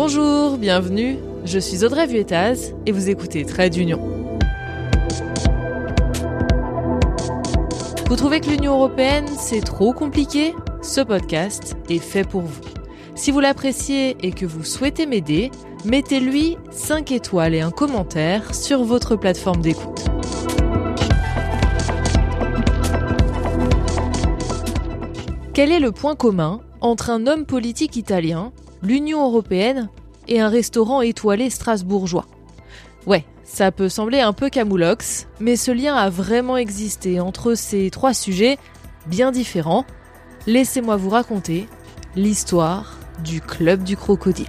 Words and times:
Bonjour, 0.00 0.58
bienvenue, 0.58 1.16
je 1.44 1.58
suis 1.58 1.84
Audrey 1.84 2.06
Vuettaz 2.06 2.72
et 2.86 2.92
vous 2.92 3.10
écoutez 3.10 3.44
Trade 3.44 3.72
d'Union. 3.72 4.00
Vous 8.06 8.14
trouvez 8.14 8.38
que 8.38 8.48
l'Union 8.48 8.74
européenne 8.74 9.26
c'est 9.36 9.60
trop 9.60 9.92
compliqué? 9.92 10.54
Ce 10.82 11.00
podcast 11.00 11.76
est 11.90 11.98
fait 11.98 12.22
pour 12.22 12.42
vous. 12.42 12.60
Si 13.16 13.32
vous 13.32 13.40
l'appréciez 13.40 14.16
et 14.22 14.30
que 14.30 14.46
vous 14.46 14.62
souhaitez 14.62 15.04
m'aider, 15.04 15.50
mettez-lui 15.84 16.58
5 16.70 17.10
étoiles 17.10 17.56
et 17.56 17.60
un 17.60 17.72
commentaire 17.72 18.54
sur 18.54 18.84
votre 18.84 19.16
plateforme 19.16 19.62
d'écoute. 19.62 20.04
Quel 25.54 25.72
est 25.72 25.80
le 25.80 25.90
point 25.90 26.14
commun 26.14 26.60
entre 26.80 27.10
un 27.10 27.26
homme 27.26 27.44
politique 27.44 27.96
italien, 27.96 28.52
l'Union 28.82 29.24
européenne 29.24 29.88
et 30.28 30.40
un 30.40 30.48
restaurant 30.48 31.00
étoilé 31.00 31.50
strasbourgeois 31.50 32.26
Ouais, 33.06 33.24
ça 33.44 33.72
peut 33.72 33.88
sembler 33.88 34.20
un 34.20 34.32
peu 34.32 34.50
camoulox, 34.50 35.26
mais 35.40 35.56
ce 35.56 35.70
lien 35.70 35.94
a 35.94 36.10
vraiment 36.10 36.56
existé 36.56 37.20
entre 37.20 37.54
ces 37.54 37.90
trois 37.90 38.12
sujets 38.12 38.58
bien 39.06 39.32
différents. 39.32 39.84
Laissez-moi 40.46 40.96
vous 40.96 41.08
raconter 41.08 41.66
l'histoire 42.14 42.98
du 43.24 43.40
Club 43.40 43.82
du 43.82 43.96
Crocodile. 43.96 44.46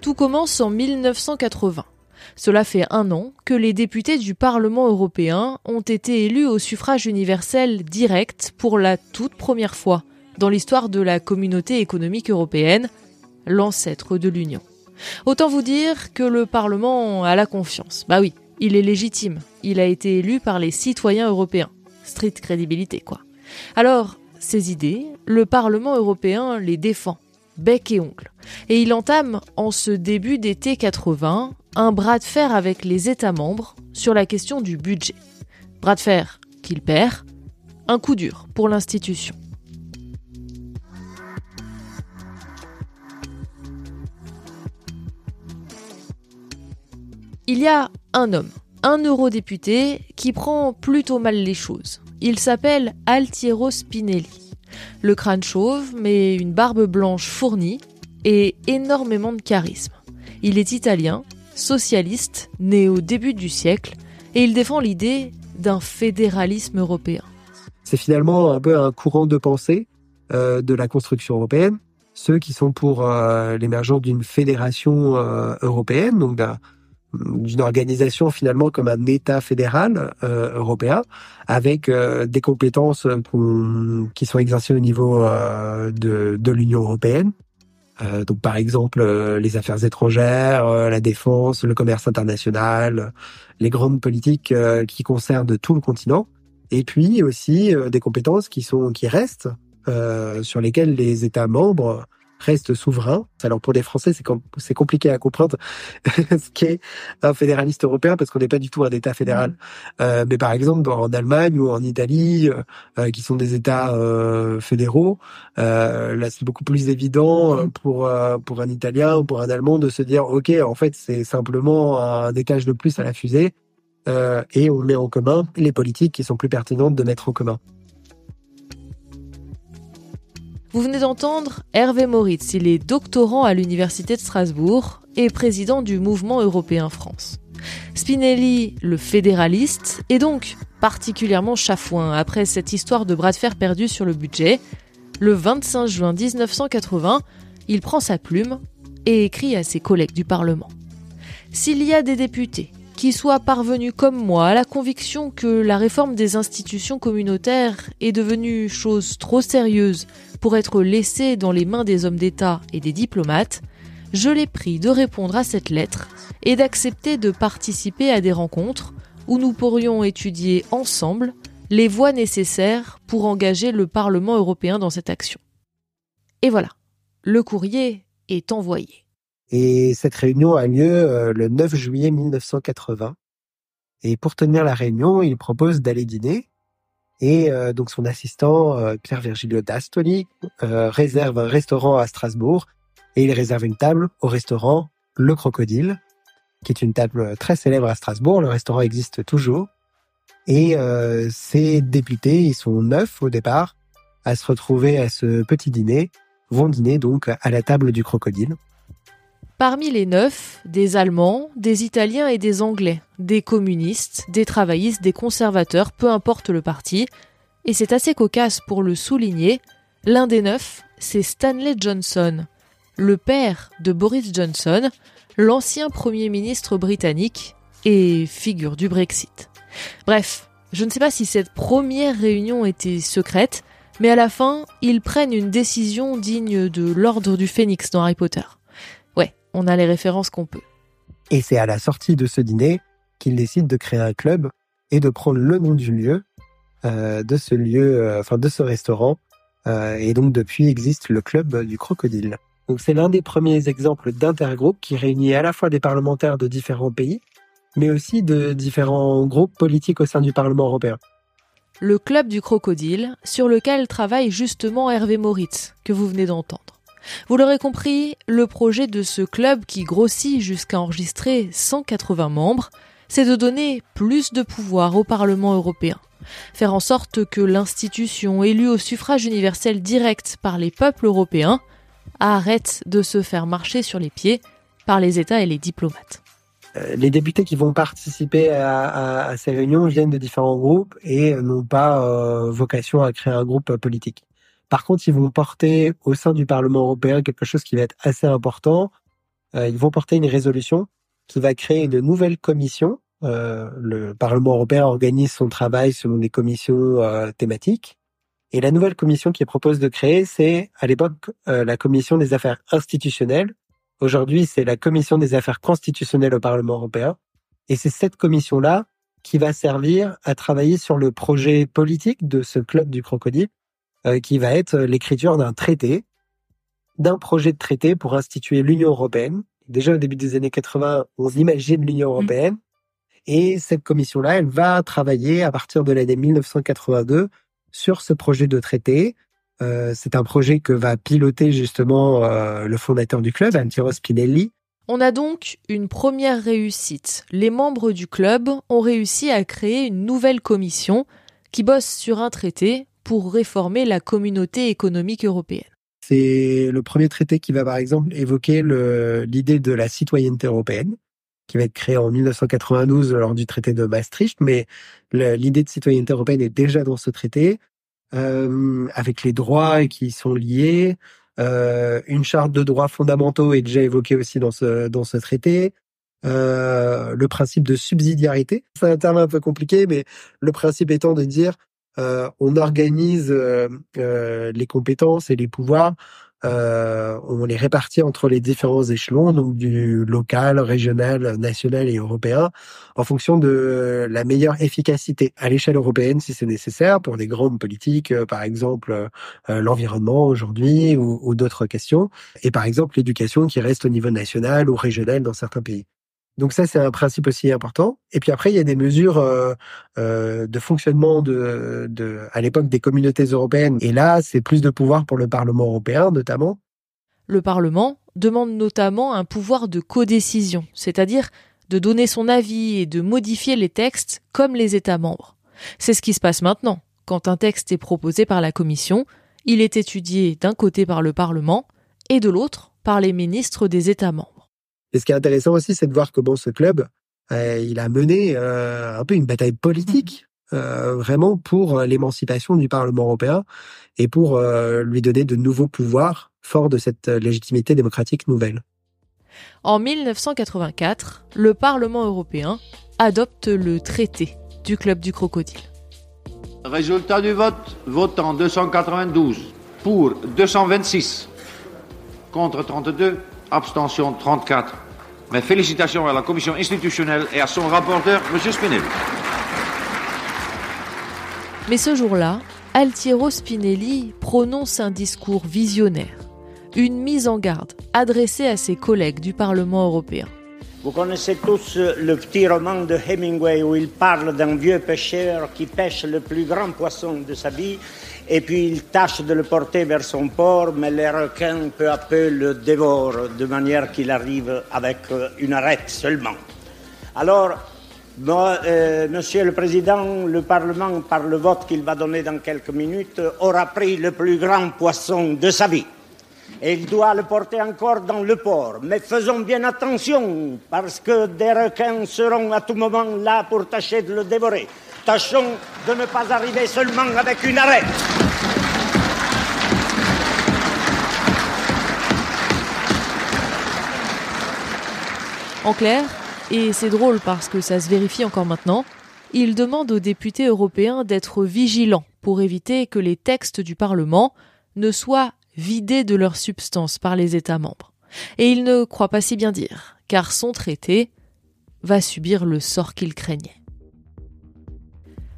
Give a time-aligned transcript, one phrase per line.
[0.00, 1.84] Tout commence en 1980.
[2.38, 7.06] Cela fait un an que les députés du Parlement européen ont été élus au suffrage
[7.06, 10.04] universel direct pour la toute première fois
[10.38, 12.90] dans l'histoire de la communauté économique européenne,
[13.44, 14.60] l'ancêtre de l'Union.
[15.26, 18.06] Autant vous dire que le Parlement a la confiance.
[18.08, 19.40] Bah oui, il est légitime.
[19.64, 21.70] Il a été élu par les citoyens européens.
[22.04, 23.18] Street crédibilité, quoi.
[23.74, 27.18] Alors, ces idées, le Parlement européen les défend,
[27.58, 28.30] bec et ongle.
[28.68, 33.32] Et il entame, en ce début d'été 80, un bras de fer avec les États
[33.32, 35.14] membres sur la question du budget.
[35.82, 37.24] Bras de fer qu'il perd,
[37.86, 39.34] un coup dur pour l'institution.
[47.46, 48.50] Il y a un homme,
[48.82, 52.02] un eurodéputé, qui prend plutôt mal les choses.
[52.20, 54.47] Il s'appelle Altiero Spinelli.
[55.02, 57.80] Le crâne chauve, mais une barbe blanche fournie
[58.24, 59.92] et énormément de charisme.
[60.42, 61.22] Il est italien,
[61.54, 63.94] socialiste, né au début du siècle,
[64.34, 67.22] et il défend l'idée d'un fédéralisme européen.
[67.84, 69.86] C'est finalement un peu un courant de pensée
[70.32, 71.78] euh, de la construction européenne,
[72.14, 76.36] ceux qui sont pour euh, l'émergence d'une fédération euh, européenne, donc
[77.14, 81.02] d'une organisation finalement comme un État fédéral euh, européen
[81.46, 83.06] avec euh, des compétences
[84.14, 87.32] qui sont exercées au niveau euh, de, de l'Union européenne.
[88.26, 89.02] donc par exemple
[89.38, 93.12] les affaires étrangères, la défense, le commerce international,
[93.58, 94.54] les grandes politiques
[94.86, 96.28] qui concernent tout le continent,
[96.70, 99.48] et puis aussi des compétences qui sont qui restent
[100.42, 102.06] sur lesquelles les États membres
[102.38, 103.26] reste souverain.
[103.42, 104.24] Alors pour les Français, c'est
[104.56, 105.56] c'est compliqué à comprendre
[106.06, 106.80] ce qu'est
[107.22, 109.56] un fédéraliste européen parce qu'on n'est pas du tout un État fédéral.
[110.00, 112.62] Euh, mais par exemple, en Allemagne ou en Italie, euh,
[112.98, 115.18] euh, qui sont des États euh, fédéraux,
[115.58, 118.08] euh, là c'est beaucoup plus évident pour
[118.44, 122.00] pour un Italien ou pour un Allemand de se dire ok, en fait c'est simplement
[122.02, 123.54] un étage de plus à la fusée
[124.54, 127.58] et on met en commun les politiques qui sont plus pertinentes de mettre en commun.
[130.70, 135.98] Vous venez d'entendre Hervé Moritz, il est doctorant à l'Université de Strasbourg et président du
[135.98, 137.38] mouvement européen France.
[137.94, 143.88] Spinelli, le fédéraliste, est donc particulièrement chafouin après cette histoire de bras de fer perdu
[143.88, 144.60] sur le budget.
[145.20, 147.22] Le 25 juin 1980,
[147.68, 148.60] il prend sa plume
[149.06, 150.68] et écrit à ses collègues du Parlement.
[151.50, 155.78] S'il y a des députés qui soient parvenus comme moi à la conviction que la
[155.78, 160.08] réforme des institutions communautaires est devenue chose trop sérieuse
[160.40, 163.62] pour être laissé dans les mains des hommes d'État et des diplomates,
[164.12, 166.08] je les prie de répondre à cette lettre
[166.42, 168.92] et d'accepter de participer à des rencontres
[169.28, 171.34] où nous pourrions étudier ensemble
[171.70, 175.38] les voies nécessaires pour engager le Parlement européen dans cette action.
[176.42, 176.70] Et voilà,
[177.22, 179.07] le courrier est envoyé.
[179.50, 183.14] Et cette réunion a lieu euh, le 9 juillet 1980.
[184.02, 186.48] Et pour tenir la réunion, il propose d'aller dîner
[187.20, 190.28] et euh, donc son assistant, euh, Pierre Virgilio d'Astoli,
[190.60, 192.66] réserve un restaurant à Strasbourg
[193.16, 196.00] et il réserve une table au restaurant Le Crocodile,
[196.64, 198.40] qui est une table très célèbre à Strasbourg.
[198.40, 199.66] Le restaurant existe toujours.
[200.46, 200.76] Et
[201.30, 203.74] ces députés, ils sont neuf au départ,
[204.24, 206.10] à se retrouver à ce petit dîner,
[206.50, 208.54] vont dîner donc à la table du Crocodile.
[209.58, 215.12] Parmi les neuf, des Allemands, des Italiens et des Anglais, des communistes, des travaillistes, des
[215.12, 217.06] conservateurs, peu importe le parti.
[217.64, 219.60] Et c'est assez cocasse pour le souligner,
[220.04, 222.46] l'un des neuf, c'est Stanley Johnson,
[222.96, 224.90] le père de Boris Johnson,
[225.36, 229.50] l'ancien Premier ministre britannique et figure du Brexit.
[230.06, 233.64] Bref, je ne sais pas si cette première réunion était secrète,
[233.98, 238.14] mais à la fin, ils prennent une décision digne de l'ordre du phénix dans Harry
[238.14, 238.42] Potter
[239.54, 240.60] on a les références qu'on peut.
[241.30, 242.80] Et c'est à la sortie de ce dîner
[243.18, 244.48] qu'il décide de créer un club
[244.90, 246.22] et de prendre le nom du lieu,
[246.84, 249.16] euh, de ce lieu, euh, enfin de ce restaurant,
[249.98, 252.38] et donc depuis existe le club du crocodile.
[252.68, 256.48] Donc c'est l'un des premiers exemples d'intergroupe qui réunit à la fois des parlementaires de
[256.48, 257.20] différents pays,
[257.76, 260.98] mais aussi de différents groupes politiques au sein du Parlement européen.
[261.80, 266.77] Le club du crocodile, sur lequel travaille justement Hervé Moritz, que vous venez d'entendre.
[267.28, 272.70] Vous l'aurez compris, le projet de ce club qui grossit jusqu'à enregistrer 180 membres,
[273.08, 275.98] c'est de donner plus de pouvoir au Parlement européen.
[276.52, 281.60] Faire en sorte que l'institution élue au suffrage universel direct par les peuples européens
[282.20, 284.40] arrête de se faire marcher sur les pieds
[284.86, 286.22] par les États et les diplomates.
[286.76, 291.64] Euh, les députés qui vont participer à, ces réunions viennent de différents groupes et n'ont
[291.64, 294.24] pas euh, vocation à créer un groupe politique.
[294.68, 297.96] Par contre, ils vont porter au sein du Parlement européen quelque chose qui va être
[298.00, 298.90] assez important.
[299.54, 300.86] Euh, ils vont porter une résolution
[301.26, 303.00] qui va créer une nouvelle commission.
[303.22, 307.96] Euh, le Parlement européen organise son travail selon des commissions euh, thématiques.
[308.52, 312.32] Et la nouvelle commission qui est propose de créer, c'est à l'époque la commission des
[312.32, 313.54] affaires institutionnelles.
[314.00, 317.18] Aujourd'hui, c'est la commission des affaires constitutionnelles au Parlement européen.
[317.68, 318.86] Et c'est cette commission-là
[319.22, 323.48] qui va servir à travailler sur le projet politique de ce club du crocodile
[324.22, 326.04] qui va être l'écriture d'un traité,
[326.98, 329.42] d'un projet de traité pour instituer l'Union européenne.
[329.68, 332.12] Déjà au début des années 80, on imagine l'Union mmh.
[332.12, 332.56] européenne.
[333.26, 337.28] Et cette commission-là, elle va travailler à partir de l'année 1982
[337.70, 339.16] sur ce projet de traité.
[339.60, 344.50] Euh, c'est un projet que va piloter justement euh, le fondateur du club, Antiro Spinelli.
[344.88, 347.26] On a donc une première réussite.
[347.30, 351.04] Les membres du club ont réussi à créer une nouvelle commission
[351.52, 355.70] qui bosse sur un traité pour réformer la communauté économique européenne.
[356.06, 360.94] C'est le premier traité qui va par exemple évoquer l'idée de la citoyenneté européenne,
[361.46, 364.66] qui va être créée en 1992 lors du traité de Maastricht, mais
[365.12, 367.58] l'idée de citoyenneté européenne est déjà dans ce traité,
[368.12, 370.96] euh, avec les droits qui sont liés.
[371.40, 375.72] Euh, une charte de droits fondamentaux est déjà évoquée aussi dans ce, traité.
[376.26, 380.04] Euh, le principe de subsidiarité, c'est un terme un peu compliqué, mais
[380.40, 381.54] le principe étant de dire
[382.40, 385.94] on organise euh, euh, les compétences et les pouvoirs,
[386.44, 392.50] on les répartit entre les différents échelons, donc du local, régional, national et européen,
[392.94, 397.58] en fonction de la meilleure efficacité à l'échelle européenne si c'est nécessaire pour des grandes
[397.58, 399.08] politiques, par exemple
[399.48, 402.08] l'environnement aujourd'hui ou, ou d'autres questions,
[402.44, 405.86] et par exemple l'éducation qui reste au niveau national ou régional dans certains pays.
[406.38, 407.98] Donc ça, c'est un principe aussi important.
[408.12, 409.54] Et puis après, il y a des mesures euh,
[409.98, 413.76] euh, de fonctionnement à l'époque des communautés européennes.
[413.80, 416.60] Et là, c'est plus de pouvoir pour le Parlement européen, notamment.
[417.26, 421.28] Le Parlement demande notamment un pouvoir de codécision, c'est-à-dire
[421.68, 425.36] de donner son avis et de modifier les textes comme les États membres.
[425.78, 426.80] C'est ce qui se passe maintenant.
[427.04, 429.06] Quand un texte est proposé par la Commission,
[429.44, 431.66] il est étudié d'un côté par le Parlement
[432.08, 434.37] et de l'autre par les ministres des États membres.
[434.92, 436.86] Et ce qui est intéressant aussi, c'est de voir comment ce club,
[437.32, 442.68] euh, il a mené euh, un peu une bataille politique, euh, vraiment pour l'émancipation du
[442.68, 443.44] Parlement européen
[443.98, 448.62] et pour lui donner de nouveaux pouvoirs forts de cette légitimité démocratique nouvelle.
[449.62, 452.58] En 1984, le Parlement européen
[452.98, 455.60] adopte le traité du Club du Crocodile.
[456.64, 459.36] Résultat du vote, votant 292,
[459.82, 461.28] pour 226,
[462.32, 463.18] contre 32,
[463.50, 464.74] abstention 34.
[465.32, 468.52] Mes félicitations à la commission institutionnelle et à son rapporteur, M.
[468.52, 468.82] Spinelli.
[471.68, 472.40] Mais ce jour-là,
[472.72, 476.16] Altiero Spinelli prononce un discours visionnaire,
[476.76, 480.26] une mise en garde adressée à ses collègues du Parlement européen.
[480.84, 485.66] Vous connaissez tous le petit roman de Hemingway où il parle d'un vieux pêcheur qui
[485.66, 487.78] pêche le plus grand poisson de sa vie
[488.28, 491.96] et puis il tâche de le porter vers son port, mais les requins peu à
[491.96, 496.34] peu le dévorent de manière qu'il arrive avec euh, une arête seulement.
[497.16, 497.54] Alors,
[498.26, 503.20] euh, Monsieur le Président, le Parlement, par le vote qu'il va donner dans quelques minutes,
[503.40, 505.86] aura pris le plus grand poisson de sa vie.
[506.60, 508.78] Et il doit le porter encore dans le port.
[508.82, 514.02] Mais faisons bien attention, parce que des requins seront à tout moment là pour tâcher
[514.02, 514.66] de le dévorer.
[515.06, 515.52] Tâchons
[515.86, 518.17] de ne pas arriver seulement avec une arête.
[525.68, 526.02] En clair,
[526.50, 528.86] et c'est drôle parce que ça se vérifie encore maintenant,
[529.34, 534.32] il demande aux députés européens d'être vigilants pour éviter que les textes du Parlement
[534.76, 537.92] ne soient vidés de leur substance par les États membres.
[538.38, 541.10] Et il ne croit pas si bien dire, car son traité
[541.82, 543.62] va subir le sort qu'il craignait.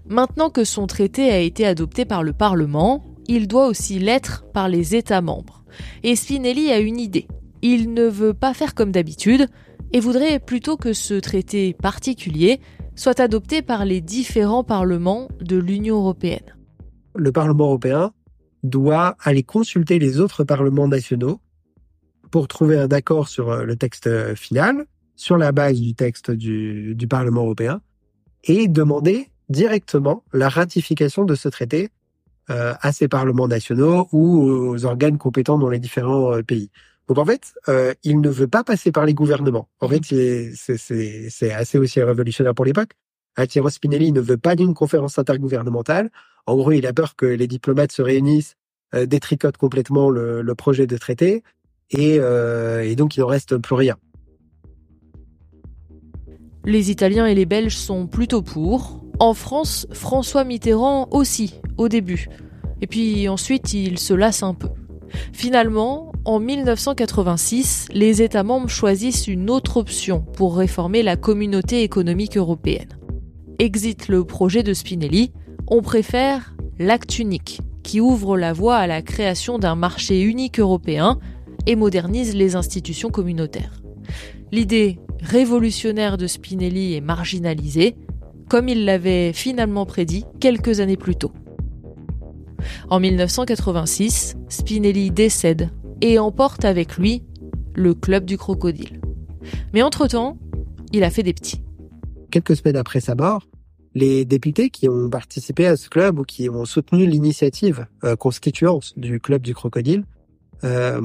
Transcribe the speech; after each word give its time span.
Maintenant 0.06 0.50
que 0.50 0.62
son 0.62 0.86
traité 0.86 1.32
a 1.32 1.40
été 1.40 1.66
adopté 1.66 2.04
par 2.04 2.22
le 2.22 2.34
Parlement, 2.34 3.04
il 3.26 3.48
doit 3.48 3.66
aussi 3.66 3.98
l'être 3.98 4.44
par 4.52 4.68
les 4.68 4.94
États 4.94 5.22
membres. 5.22 5.64
Et 6.04 6.14
Spinelli 6.14 6.70
a 6.70 6.78
une 6.78 7.00
idée. 7.00 7.26
Il 7.62 7.92
ne 7.92 8.04
veut 8.04 8.32
pas 8.32 8.54
faire 8.54 8.76
comme 8.76 8.92
d'habitude 8.92 9.48
et 9.92 10.00
voudrait 10.00 10.38
plutôt 10.38 10.76
que 10.76 10.92
ce 10.92 11.14
traité 11.14 11.74
particulier 11.74 12.60
soit 12.94 13.20
adopté 13.20 13.62
par 13.62 13.84
les 13.84 14.00
différents 14.00 14.64
parlements 14.64 15.28
de 15.40 15.56
l'Union 15.56 15.96
européenne. 15.96 16.54
Le 17.14 17.32
Parlement 17.32 17.64
européen 17.64 18.12
doit 18.62 19.16
aller 19.22 19.42
consulter 19.42 19.98
les 19.98 20.20
autres 20.20 20.44
parlements 20.44 20.88
nationaux 20.88 21.40
pour 22.30 22.46
trouver 22.48 22.78
un 22.78 22.88
accord 22.88 23.28
sur 23.28 23.50
euh, 23.50 23.64
le 23.64 23.76
texte 23.76 24.06
euh, 24.06 24.34
final, 24.34 24.86
sur 25.16 25.36
la 25.36 25.52
base 25.52 25.80
du 25.80 25.94
texte 25.94 26.30
du, 26.30 27.06
Parlement 27.08 27.42
européen, 27.42 27.80
et 28.44 28.68
demander 28.68 29.28
directement 29.48 30.22
la 30.32 30.48
ratification 30.48 31.24
de 31.24 31.34
ce 31.34 31.48
traité 31.48 31.88
euh, 32.48 32.74
à 32.80 32.92
ces 32.92 33.08
parlements 33.08 33.48
nationaux 33.48 34.08
ou 34.12 34.48
aux 34.48 34.84
organes 34.84 35.18
compétents 35.18 35.58
dans 35.58 35.68
les 35.68 35.78
différents 35.78 36.40
pays. 36.42 36.70
Donc 37.10 37.18
en 37.18 37.24
fait, 37.24 37.54
euh, 37.68 37.92
il 38.04 38.20
ne 38.20 38.28
veut 38.28 38.46
pas 38.46 38.62
passer 38.62 38.92
par 38.92 39.04
les 39.04 39.14
gouvernements. 39.14 39.68
En 39.80 39.88
fait, 39.88 40.00
c'est 40.04 41.52
assez 41.52 41.76
aussi 41.76 42.00
révolutionnaire 42.00 42.54
pour 42.54 42.64
l'époque. 42.64 42.92
Altiero 43.34 43.68
Spinelli 43.68 44.12
ne 44.12 44.20
veut 44.20 44.36
pas 44.36 44.54
d'une 44.54 44.74
conférence 44.74 45.18
intergouvernementale. 45.18 46.10
En 46.46 46.54
gros, 46.54 46.70
il 46.70 46.86
a 46.86 46.92
peur 46.92 47.16
que 47.16 47.26
les 47.26 47.48
diplomates 47.48 47.90
se 47.90 48.00
réunissent, 48.00 48.54
euh, 48.94 49.06
détricotent 49.06 49.56
complètement 49.56 50.08
le, 50.08 50.40
le, 50.40 50.54
projet 50.54 50.86
de 50.86 50.96
traité, 50.96 51.42
et, 51.90 52.18
euh, 52.20 52.84
et 52.84 52.94
donc 52.94 53.16
il 53.16 53.20
n'en 53.20 53.26
reste 53.26 53.56
plus 53.56 53.74
rien. 53.74 53.96
Les 56.64 56.92
Italiens 56.92 57.26
et 57.26 57.34
les 57.34 57.44
Belges 57.44 57.76
sont 57.76 58.06
plutôt 58.06 58.42
pour. 58.42 59.04
En 59.18 59.34
France, 59.34 59.88
François 59.90 60.44
Mitterrand 60.44 61.08
aussi, 61.10 61.60
au 61.76 61.88
début. 61.88 62.28
Et 62.80 62.86
puis 62.86 63.28
ensuite, 63.28 63.74
il 63.74 63.98
se 63.98 64.14
lasse 64.14 64.44
un 64.44 64.54
peu. 64.54 64.68
Finalement, 65.32 66.12
en 66.24 66.40
1986, 66.40 67.88
les 67.92 68.22
États 68.22 68.42
membres 68.42 68.68
choisissent 68.68 69.26
une 69.26 69.50
autre 69.50 69.76
option 69.76 70.20
pour 70.20 70.56
réformer 70.56 71.02
la 71.02 71.16
communauté 71.16 71.82
économique 71.82 72.36
européenne. 72.36 72.98
Exit 73.58 74.08
le 74.08 74.24
projet 74.24 74.62
de 74.62 74.74
Spinelli, 74.74 75.32
on 75.68 75.82
préfère 75.82 76.54
l'acte 76.78 77.18
unique, 77.18 77.60
qui 77.82 78.00
ouvre 78.00 78.36
la 78.36 78.52
voie 78.52 78.76
à 78.76 78.86
la 78.86 79.02
création 79.02 79.58
d'un 79.58 79.74
marché 79.74 80.22
unique 80.22 80.60
européen 80.60 81.18
et 81.66 81.76
modernise 81.76 82.34
les 82.34 82.56
institutions 82.56 83.10
communautaires. 83.10 83.82
L'idée 84.52 84.98
révolutionnaire 85.20 86.16
de 86.16 86.26
Spinelli 86.26 86.94
est 86.94 87.00
marginalisée, 87.00 87.96
comme 88.48 88.68
il 88.68 88.84
l'avait 88.84 89.32
finalement 89.32 89.86
prédit 89.86 90.24
quelques 90.40 90.80
années 90.80 90.96
plus 90.96 91.16
tôt. 91.16 91.32
En 92.88 93.00
1986, 93.00 94.36
Spinelli 94.48 95.10
décède 95.10 95.70
et 96.00 96.18
emporte 96.18 96.64
avec 96.64 96.96
lui 96.96 97.22
le 97.74 97.94
club 97.94 98.24
du 98.24 98.36
crocodile. 98.38 99.00
Mais 99.72 99.82
entre-temps, 99.82 100.38
il 100.92 101.04
a 101.04 101.10
fait 101.10 101.22
des 101.22 101.32
petits. 101.32 101.62
Quelques 102.30 102.56
semaines 102.56 102.76
après 102.76 103.00
sa 103.00 103.14
mort, 103.14 103.46
les 103.94 104.24
députés 104.24 104.70
qui 104.70 104.88
ont 104.88 105.10
participé 105.10 105.66
à 105.66 105.76
ce 105.76 105.88
club 105.88 106.18
ou 106.18 106.24
qui 106.24 106.48
ont 106.48 106.64
soutenu 106.64 107.06
l'initiative 107.06 107.86
euh, 108.04 108.16
constituante 108.16 108.98
du 108.98 109.20
club 109.20 109.42
du 109.42 109.54
crocodile 109.54 110.04
euh, 110.64 111.00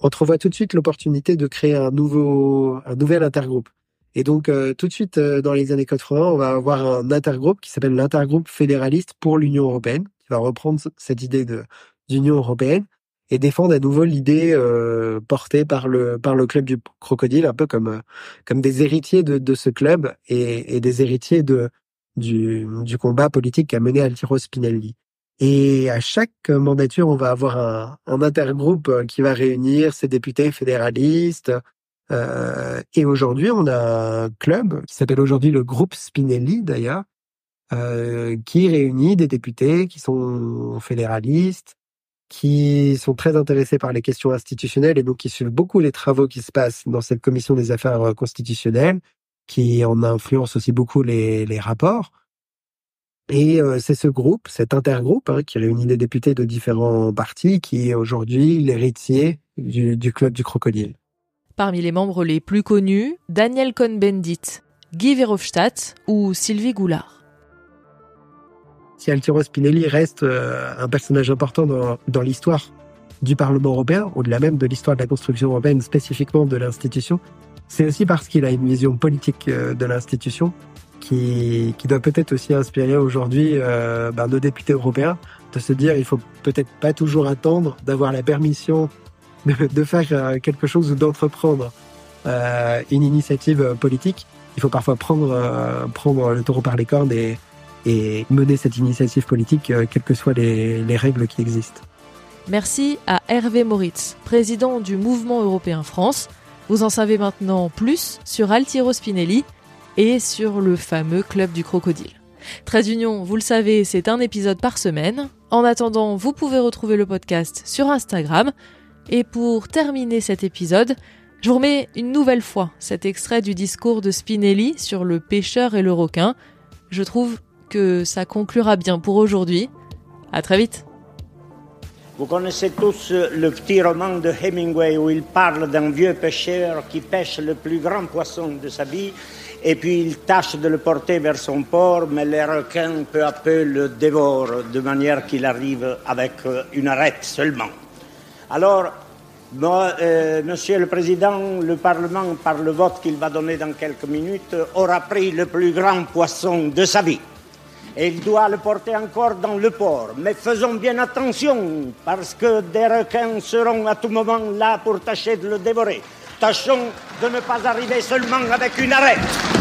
entrevoient 0.00 0.38
tout 0.38 0.48
de 0.48 0.54
suite 0.54 0.74
l'opportunité 0.74 1.36
de 1.36 1.46
créer 1.46 1.74
un 1.74 1.90
nouveau, 1.90 2.80
nouvel 2.96 3.22
intergroupe. 3.22 3.68
Et 4.14 4.24
donc 4.24 4.48
euh, 4.48 4.74
tout 4.74 4.88
de 4.88 4.92
suite 4.92 5.18
euh, 5.18 5.42
dans 5.42 5.52
les 5.52 5.72
années 5.72 5.86
80, 5.86 6.20
on 6.20 6.36
va 6.36 6.50
avoir 6.50 6.84
un 6.84 7.10
intergroupe 7.10 7.60
qui 7.60 7.70
s'appelle 7.70 7.94
l'intergroupe 7.94 8.48
fédéraliste 8.48 9.14
pour 9.20 9.38
l'Union 9.38 9.64
européenne, 9.64 10.08
va 10.30 10.38
reprendre 10.38 10.80
cette 10.96 11.22
idée 11.22 11.44
de 11.44 11.64
d'Union 12.08 12.36
européenne 12.36 12.86
et 13.30 13.38
défendre 13.38 13.74
à 13.74 13.78
nouveau 13.78 14.04
l'idée 14.04 14.52
euh, 14.52 15.20
portée 15.20 15.64
par 15.64 15.88
le 15.88 16.18
par 16.18 16.34
le 16.34 16.46
club 16.46 16.64
du 16.64 16.78
crocodile, 17.00 17.46
un 17.46 17.54
peu 17.54 17.66
comme 17.66 17.88
euh, 17.88 18.00
comme 18.44 18.60
des 18.60 18.82
héritiers 18.82 19.22
de, 19.22 19.54
ce 19.54 19.70
club 19.70 20.14
et, 20.28 20.80
des 20.80 21.02
héritiers 21.02 21.42
de 21.42 21.70
du, 22.16 22.66
combat 22.98 23.30
politique 23.30 23.68
qu'a 23.68 23.80
mené 23.80 24.00
Altiero 24.00 24.38
Spinelli. 24.38 24.94
Et 25.40 25.88
à 25.90 26.00
chaque 26.00 26.48
mandature, 26.48 27.08
on 27.08 27.16
va 27.16 27.30
avoir 27.30 27.58
un, 27.58 28.22
intergroupe 28.22 29.06
qui 29.06 29.22
va 29.22 29.34
réunir 29.34 29.94
ses 29.94 30.08
députés 30.08 30.50
fédéralistes. 30.50 31.52
Euh, 32.10 32.82
et 32.94 33.04
aujourd'hui, 33.04 33.50
on 33.50 33.66
a 33.66 34.24
un 34.24 34.30
club 34.40 34.84
qui 34.86 34.94
s'appelle 34.94 35.20
aujourd'hui 35.20 35.50
le 35.50 35.62
groupe 35.62 35.94
Spinelli, 35.94 36.62
d'ailleurs, 36.62 36.98
euh, 37.00 37.17
qui 37.70 38.68
réunit 38.68 39.16
des 39.16 39.28
députés 39.28 39.88
qui 39.88 40.00
sont 40.00 40.80
fédéralistes, 40.80 41.76
qui 42.28 42.96
sont 42.98 43.14
très 43.14 43.36
intéressés 43.36 43.78
par 43.78 43.92
les 43.92 44.02
questions 44.02 44.30
institutionnelles 44.30 44.98
et 44.98 45.02
donc 45.02 45.18
qui 45.18 45.28
suivent 45.28 45.48
beaucoup 45.48 45.80
les 45.80 45.92
travaux 45.92 46.28
qui 46.28 46.42
se 46.42 46.52
passent 46.52 46.84
dans 46.86 47.00
cette 47.00 47.20
commission 47.20 47.54
des 47.54 47.70
affaires 47.70 48.14
constitutionnelles, 48.14 49.00
qui 49.46 49.84
en 49.84 50.02
influence 50.02 50.56
aussi 50.56 50.72
beaucoup 50.72 51.02
les, 51.02 51.46
les 51.46 51.58
rapports. 51.58 52.12
Et 53.30 53.60
euh, 53.60 53.78
c'est 53.78 53.94
ce 53.94 54.08
groupe, 54.08 54.48
cet 54.48 54.72
intergroupe, 54.72 55.28
hein, 55.28 55.42
qui 55.42 55.58
réunit 55.58 55.86
des 55.86 55.96
députés 55.96 56.34
de 56.34 56.44
différents 56.44 57.12
partis, 57.12 57.60
qui 57.60 57.90
est 57.90 57.94
aujourd'hui 57.94 58.58
l'héritier 58.58 59.38
du, 59.56 59.96
du, 59.96 60.12
club 60.12 60.32
du 60.32 60.44
crocodile. 60.44 60.94
Parmi 61.56 61.82
les 61.82 61.92
membres 61.92 62.24
les 62.24 62.40
plus 62.40 62.62
connus, 62.62 63.16
Daniel 63.28 63.74
Cohn-Bendit, 63.74 64.62
Guy 64.94 65.14
Verhofstadt 65.14 65.94
ou 66.06 66.32
Sylvie 66.32 66.72
Goulard. 66.72 67.17
Si 68.98 69.12
Altiero 69.12 69.40
Spinelli 69.44 69.86
reste 69.86 70.24
euh, 70.24 70.74
un 70.76 70.88
personnage 70.88 71.30
important 71.30 71.66
dans, 72.08 72.20
l'histoire 72.20 72.60
du 73.22 73.36
Parlement 73.36 73.70
européen, 73.70 74.10
au-delà 74.16 74.40
même 74.40 74.58
de 74.58 74.66
l'histoire 74.66 74.96
de 74.96 75.02
la 75.02 75.06
construction 75.06 75.50
européenne, 75.50 75.80
spécifiquement 75.80 76.44
de 76.44 76.56
l'institution, 76.56 77.20
c'est 77.68 77.86
aussi 77.86 78.06
parce 78.06 78.26
qu'il 78.26 78.44
a 78.44 78.50
une 78.50 78.66
vision 78.66 78.96
politique 78.96 79.46
euh, 79.46 79.72
de 79.72 79.86
l'institution 79.86 80.52
qui, 80.98 81.74
doit 81.84 82.00
peut-être 82.00 82.32
aussi 82.32 82.52
inspirer 82.52 82.96
aujourd'hui 82.96 83.52
euh, 83.54 84.10
ben, 84.10 84.26
nos 84.26 84.40
députés 84.40 84.72
européens 84.72 85.16
de 85.54 85.60
se 85.60 85.72
dire 85.72 85.96
il 85.96 86.04
faut 86.04 86.18
peut-être 86.42 86.68
pas 86.80 86.92
toujours 86.92 87.28
attendre 87.28 87.76
d'avoir 87.86 88.12
la 88.12 88.24
permission 88.24 88.88
de, 89.46 89.84
faire 89.84 90.40
quelque 90.42 90.66
chose 90.66 90.90
ou 90.90 90.96
d'entreprendre 90.96 91.72
une 92.90 93.02
initiative 93.02 93.76
politique. 93.80 94.26
Il 94.56 94.60
faut 94.60 94.68
parfois 94.68 94.96
prendre, 94.96 95.88
prendre 95.94 96.34
le 96.34 96.42
taureau 96.42 96.60
par 96.60 96.76
les 96.76 96.84
cornes 96.84 97.12
et, 97.12 97.38
et 97.86 98.26
mener 98.30 98.56
cette 98.56 98.76
initiative 98.76 99.26
politique, 99.26 99.70
euh, 99.70 99.86
quelles 99.90 100.02
que 100.02 100.14
soient 100.14 100.32
les, 100.32 100.82
les 100.82 100.96
règles 100.96 101.26
qui 101.26 101.42
existent. 101.42 101.80
Merci 102.48 102.98
à 103.06 103.20
Hervé 103.28 103.62
Moritz, 103.64 104.16
président 104.24 104.80
du 104.80 104.96
Mouvement 104.96 105.42
européen 105.42 105.82
France. 105.82 106.28
Vous 106.68 106.82
en 106.82 106.90
savez 106.90 107.18
maintenant 107.18 107.68
plus 107.68 108.20
sur 108.24 108.52
Altiero 108.52 108.92
Spinelli 108.92 109.44
et 109.96 110.18
sur 110.18 110.60
le 110.60 110.76
fameux 110.76 111.22
club 111.22 111.52
du 111.52 111.64
crocodile. 111.64 112.12
Trade 112.64 112.86
Union, 112.86 113.24
vous 113.24 113.36
le 113.36 113.42
savez, 113.42 113.84
c'est 113.84 114.08
un 114.08 114.20
épisode 114.20 114.60
par 114.60 114.78
semaine. 114.78 115.28
En 115.50 115.64
attendant, 115.64 116.16
vous 116.16 116.32
pouvez 116.32 116.58
retrouver 116.58 116.96
le 116.96 117.06
podcast 117.06 117.62
sur 117.64 117.90
Instagram. 117.90 118.52
Et 119.10 119.24
pour 119.24 119.68
terminer 119.68 120.20
cet 120.20 120.44
épisode, 120.44 120.94
je 121.40 121.48
vous 121.48 121.56
remets 121.56 121.88
une 121.96 122.12
nouvelle 122.12 122.42
fois 122.42 122.70
cet 122.78 123.06
extrait 123.06 123.42
du 123.42 123.54
discours 123.54 124.00
de 124.00 124.10
Spinelli 124.10 124.74
sur 124.78 125.04
le 125.04 125.20
pêcheur 125.20 125.74
et 125.74 125.82
le 125.82 125.92
requin. 125.92 126.34
Je 126.90 127.02
trouve 127.02 127.38
que 127.68 128.04
ça 128.04 128.24
conclura 128.24 128.76
bien 128.76 128.98
pour 128.98 129.16
aujourd'hui. 129.16 129.70
À 130.32 130.42
très 130.42 130.58
vite. 130.58 130.84
Vous 132.18 132.26
connaissez 132.26 132.70
tous 132.70 133.12
le 133.12 133.50
petit 133.50 133.80
roman 133.80 134.18
de 134.18 134.30
Hemingway 134.42 134.96
où 134.96 135.08
il 135.08 135.22
parle 135.22 135.70
d'un 135.70 135.90
vieux 135.90 136.14
pêcheur 136.14 136.88
qui 136.88 137.00
pêche 137.00 137.38
le 137.38 137.54
plus 137.54 137.78
grand 137.78 138.06
poisson 138.06 138.58
de 138.60 138.68
sa 138.68 138.82
vie 138.82 139.12
et 139.62 139.74
puis 139.76 140.00
il 140.00 140.18
tâche 140.18 140.56
de 140.56 140.68
le 140.68 140.78
porter 140.78 141.20
vers 141.20 141.36
son 141.36 141.62
port, 141.62 142.08
mais 142.08 142.24
les 142.24 142.44
requins 142.44 143.04
peu 143.10 143.24
à 143.24 143.32
peu 143.32 143.62
le 143.62 143.88
dévorent 143.88 144.64
de 144.72 144.80
manière 144.80 145.26
qu'il 145.26 145.44
arrive 145.44 145.96
avec 146.06 146.32
une 146.72 146.88
arête 146.88 147.22
seulement. 147.22 147.70
Alors, 148.50 148.92
euh, 149.62 150.42
Monsieur 150.42 150.78
le 150.78 150.86
Président, 150.86 151.60
le 151.60 151.76
Parlement, 151.76 152.34
par 152.42 152.58
le 152.58 152.70
vote 152.70 153.00
qu'il 153.02 153.16
va 153.16 153.30
donner 153.30 153.56
dans 153.56 153.72
quelques 153.72 154.04
minutes, 154.04 154.56
aura 154.74 155.00
pris 155.00 155.30
le 155.30 155.46
plus 155.46 155.72
grand 155.72 156.04
poisson 156.04 156.68
de 156.68 156.84
sa 156.84 157.02
vie. 157.02 157.20
Et 158.00 158.06
il 158.06 158.20
doit 158.20 158.48
le 158.48 158.58
porter 158.58 158.94
encore 158.94 159.34
dans 159.34 159.56
le 159.56 159.72
port. 159.72 160.10
Mais 160.16 160.32
faisons 160.32 160.74
bien 160.74 160.96
attention, 161.00 161.92
parce 162.04 162.32
que 162.32 162.60
des 162.60 162.86
requins 162.86 163.40
seront 163.40 163.88
à 163.88 163.96
tout 163.96 164.08
moment 164.08 164.38
là 164.54 164.78
pour 164.78 165.00
tâcher 165.00 165.36
de 165.36 165.48
le 165.48 165.58
dévorer. 165.58 166.00
Tâchons 166.38 166.92
de 167.20 167.28
ne 167.28 167.40
pas 167.40 167.58
arriver 167.64 168.00
seulement 168.00 168.52
avec 168.52 168.78
une 168.78 168.92
arête. 168.92 169.57